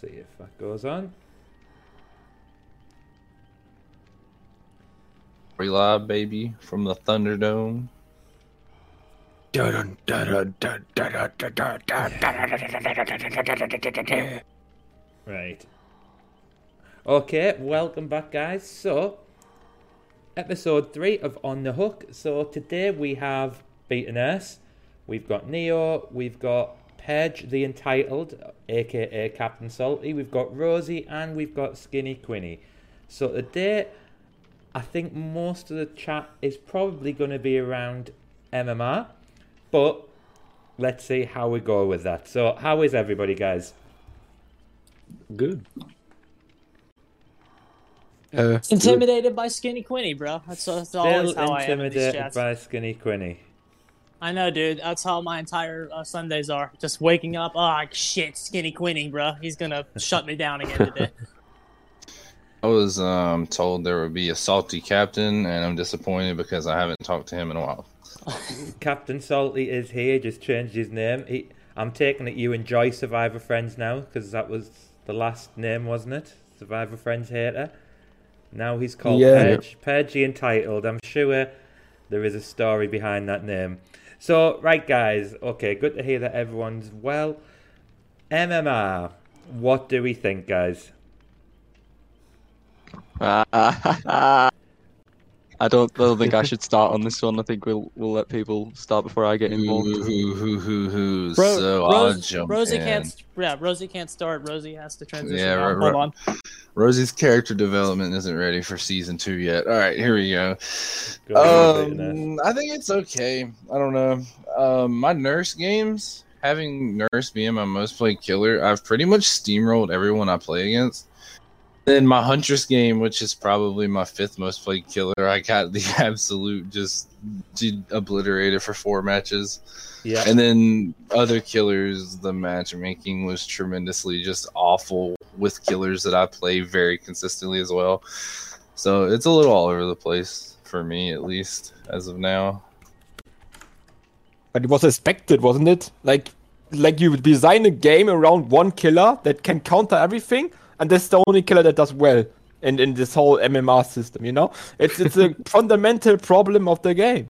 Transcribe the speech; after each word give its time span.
see 0.00 0.06
if 0.06 0.38
that 0.38 0.56
goes 0.58 0.84
on. 0.84 1.12
Free 5.56 5.70
live, 5.70 6.06
baby, 6.06 6.54
from 6.60 6.84
the 6.84 6.94
Thunderdome. 6.94 7.88
Right. 15.26 15.66
Okay, 17.06 17.56
welcome 17.58 18.06
back, 18.06 18.30
guys. 18.30 18.68
So, 18.68 19.18
episode 20.36 20.92
three 20.92 21.18
of 21.18 21.38
On 21.42 21.64
the 21.64 21.72
Hook. 21.72 22.04
So, 22.12 22.44
today 22.44 22.92
we 22.92 23.14
have 23.14 23.64
Beaten 23.88 24.16
Us, 24.16 24.60
we've 25.08 25.26
got 25.26 25.48
Neo, 25.48 26.06
we've 26.12 26.38
got 26.38 26.76
Pedge 26.98 27.48
the 27.48 27.64
Entitled, 27.64 28.34
aka 28.68 29.28
Captain 29.30 29.70
Salty, 29.70 30.12
we've 30.12 30.30
got 30.30 30.54
Rosie, 30.54 31.06
and 31.08 31.34
we've 31.34 31.54
got 31.54 31.78
Skinny 31.78 32.16
Quinny. 32.16 32.60
So, 33.08 33.28
today, 33.28 33.86
I 34.74 34.80
think 34.80 35.14
most 35.14 35.70
of 35.70 35.78
the 35.78 35.86
chat 35.86 36.28
is 36.42 36.56
probably 36.58 37.12
going 37.12 37.30
to 37.30 37.38
be 37.38 37.58
around 37.58 38.10
MMR, 38.52 39.06
but 39.70 40.06
let's 40.76 41.04
see 41.04 41.24
how 41.24 41.48
we 41.48 41.60
go 41.60 41.86
with 41.86 42.02
that. 42.02 42.28
So, 42.28 42.56
how 42.60 42.82
is 42.82 42.94
everybody, 42.94 43.34
guys? 43.34 43.72
Good. 45.34 45.64
Uh, 48.36 48.58
Intimidated 48.68 49.34
by 49.34 49.48
Skinny 49.48 49.82
Quinny, 49.82 50.12
bro. 50.12 50.42
That's, 50.46 50.64
that's 50.66 50.94
always 50.94 51.34
how 51.34 51.48
I 51.48 51.62
am 51.62 51.80
in 51.80 51.86
intimidated 51.86 52.34
by 52.34 52.54
Skinny 52.54 52.92
Quinny. 52.92 53.40
I 54.20 54.32
know, 54.32 54.50
dude. 54.50 54.78
That's 54.78 55.04
how 55.04 55.20
my 55.20 55.38
entire 55.38 55.88
uh, 55.92 56.02
Sundays 56.02 56.50
are. 56.50 56.72
Just 56.80 57.00
waking 57.00 57.36
up. 57.36 57.52
Oh 57.54 57.82
shit, 57.92 58.36
Skinny 58.36 58.72
Quinny, 58.72 59.08
bro. 59.08 59.34
He's 59.40 59.56
gonna 59.56 59.86
shut 59.96 60.26
me 60.26 60.34
down 60.34 60.60
again 60.60 60.78
today. 60.92 61.10
I 62.62 62.66
was 62.66 62.98
um, 62.98 63.46
told 63.46 63.84
there 63.84 64.02
would 64.02 64.14
be 64.14 64.30
a 64.30 64.34
salty 64.34 64.80
captain, 64.80 65.46
and 65.46 65.64
I'm 65.64 65.76
disappointed 65.76 66.36
because 66.36 66.66
I 66.66 66.76
haven't 66.76 66.98
talked 67.04 67.28
to 67.28 67.36
him 67.36 67.52
in 67.52 67.56
a 67.56 67.60
while. 67.60 67.86
Captain 68.80 69.20
Salty 69.20 69.70
is 69.70 69.90
here, 69.90 70.18
just 70.18 70.40
changed 70.40 70.74
his 70.74 70.90
name. 70.90 71.24
He, 71.28 71.48
I'm 71.76 71.92
taking 71.92 72.26
it 72.26 72.34
you 72.34 72.52
enjoy 72.52 72.90
Survivor 72.90 73.38
Friends 73.38 73.78
now, 73.78 74.00
because 74.00 74.32
that 74.32 74.50
was 74.50 74.70
the 75.06 75.12
last 75.12 75.56
name, 75.56 75.86
wasn't 75.86 76.14
it? 76.14 76.34
Survivor 76.58 76.96
Friends 76.96 77.28
hater. 77.28 77.70
Now 78.50 78.78
he's 78.78 78.96
called 78.96 79.20
Yeah. 79.20 79.34
Pedge. 79.34 79.76
Pedge 79.80 80.16
Entitled. 80.16 80.84
I'm 80.84 80.98
sure 81.04 81.48
there 82.10 82.24
is 82.24 82.34
a 82.34 82.40
story 82.40 82.88
behind 82.88 83.28
that 83.28 83.44
name. 83.44 83.78
So, 84.18 84.58
right, 84.60 84.86
guys. 84.86 85.34
Okay, 85.42 85.74
good 85.74 85.94
to 85.96 86.02
hear 86.02 86.18
that 86.18 86.34
everyone's 86.34 86.90
well. 86.90 87.36
MMR. 88.30 89.12
What 89.50 89.88
do 89.88 90.02
we 90.02 90.14
think, 90.14 90.46
guys? 90.46 90.92
I 95.60 95.66
don't, 95.68 95.90
I 95.96 95.98
don't 96.04 96.18
think 96.18 96.34
I 96.34 96.42
should 96.44 96.62
start 96.62 96.92
on 96.92 97.00
this 97.00 97.20
one. 97.20 97.38
I 97.38 97.42
think 97.42 97.66
we'll 97.66 97.90
we'll 97.96 98.12
let 98.12 98.28
people 98.28 98.70
start 98.74 99.04
before 99.04 99.24
I 99.24 99.36
get 99.36 99.50
Hoo, 99.50 99.58
involved. 99.58 99.88
hoo, 99.88 100.34
hoo, 100.34 100.58
hoo, 100.60 100.88
hoo. 100.90 101.34
Bro, 101.34 101.58
So 101.58 101.84
I'll 101.86 102.04
Rose, 102.06 102.28
jump 102.28 102.50
Rosie 102.50 102.76
in. 102.76 102.82
can't. 102.84 103.24
Yeah, 103.36 103.56
Rosie 103.58 103.88
can't 103.88 104.08
start. 104.10 104.48
Rosie 104.48 104.74
has 104.74 104.94
to 104.96 105.04
transition. 105.06 105.36
Yeah, 105.38 105.56
now. 105.56 105.72
right, 105.74 105.92
Hold 105.92 106.12
on. 106.26 106.38
Rosie's 106.74 107.10
character 107.10 107.54
development 107.54 108.14
isn't 108.14 108.36
ready 108.36 108.62
for 108.62 108.78
season 108.78 109.18
two 109.18 109.34
yet. 109.34 109.66
All 109.66 109.72
right, 109.76 109.96
here 109.98 110.14
we 110.14 110.30
go. 110.30 110.56
Go 111.28 111.34
ahead, 111.34 112.00
Um, 112.00 112.38
I 112.44 112.52
think 112.52 112.72
it's 112.74 112.90
okay. 112.90 113.50
I 113.72 113.78
don't 113.78 113.92
know. 113.92 114.22
Um, 114.56 114.92
my 114.92 115.12
nurse 115.12 115.54
games, 115.54 116.24
having 116.42 116.96
nurse 117.12 117.30
being 117.30 117.54
my 117.54 117.64
most 117.64 117.98
played 117.98 118.20
killer, 118.20 118.64
I've 118.64 118.84
pretty 118.84 119.04
much 119.04 119.22
steamrolled 119.22 119.92
everyone 119.92 120.28
I 120.28 120.36
play 120.36 120.68
against. 120.68 121.08
Then 121.88 122.06
my 122.06 122.22
huntress 122.22 122.66
game, 122.66 123.00
which 123.00 123.22
is 123.22 123.32
probably 123.32 123.86
my 123.86 124.04
fifth 124.04 124.38
most 124.38 124.62
played 124.62 124.86
killer, 124.88 125.14
I 125.18 125.40
got 125.40 125.72
the 125.72 125.82
absolute 125.98 126.68
just 126.70 127.08
d- 127.54 127.82
obliterated 127.90 128.62
for 128.62 128.74
four 128.74 129.00
matches. 129.00 129.60
Yeah. 130.04 130.22
And 130.26 130.38
then 130.38 130.94
other 131.10 131.40
killers, 131.40 132.18
the 132.18 132.32
matchmaking 132.32 133.24
was 133.24 133.46
tremendously 133.46 134.22
just 134.22 134.48
awful 134.54 135.16
with 135.38 135.64
killers 135.64 136.02
that 136.02 136.14
I 136.14 136.26
play 136.26 136.60
very 136.60 136.98
consistently 136.98 137.58
as 137.58 137.72
well. 137.72 138.02
So 138.74 139.04
it's 139.04 139.24
a 139.24 139.30
little 139.30 139.52
all 139.52 139.68
over 139.68 139.86
the 139.86 139.96
place 139.96 140.56
for 140.64 140.84
me, 140.84 141.12
at 141.12 141.24
least 141.24 141.72
as 141.88 142.06
of 142.06 142.18
now. 142.18 142.62
but 144.52 144.64
it 144.64 144.68
was 144.68 144.84
expected, 144.84 145.40
wasn't 145.40 145.68
it? 145.68 145.90
Like, 146.04 146.28
like 146.70 147.00
you 147.00 147.10
would 147.10 147.22
design 147.22 147.64
a 147.64 147.70
game 147.70 148.10
around 148.10 148.50
one 148.50 148.72
killer 148.72 149.18
that 149.22 149.42
can 149.42 149.60
counter 149.60 149.96
everything, 149.96 150.50
and 150.78 150.90
that's 150.90 151.08
the 151.08 151.22
only 151.26 151.42
killer 151.42 151.62
that 151.62 151.76
does 151.76 151.92
well 151.92 152.24
in, 152.62 152.78
in 152.78 152.94
this 152.94 153.14
whole 153.14 153.38
MMR 153.38 153.84
system. 153.84 154.24
You 154.24 154.32
know, 154.32 154.52
it's 154.78 155.00
it's 155.00 155.16
a 155.16 155.34
fundamental 155.44 156.16
problem 156.16 156.68
of 156.68 156.80
the 156.82 156.94
game. 156.94 157.26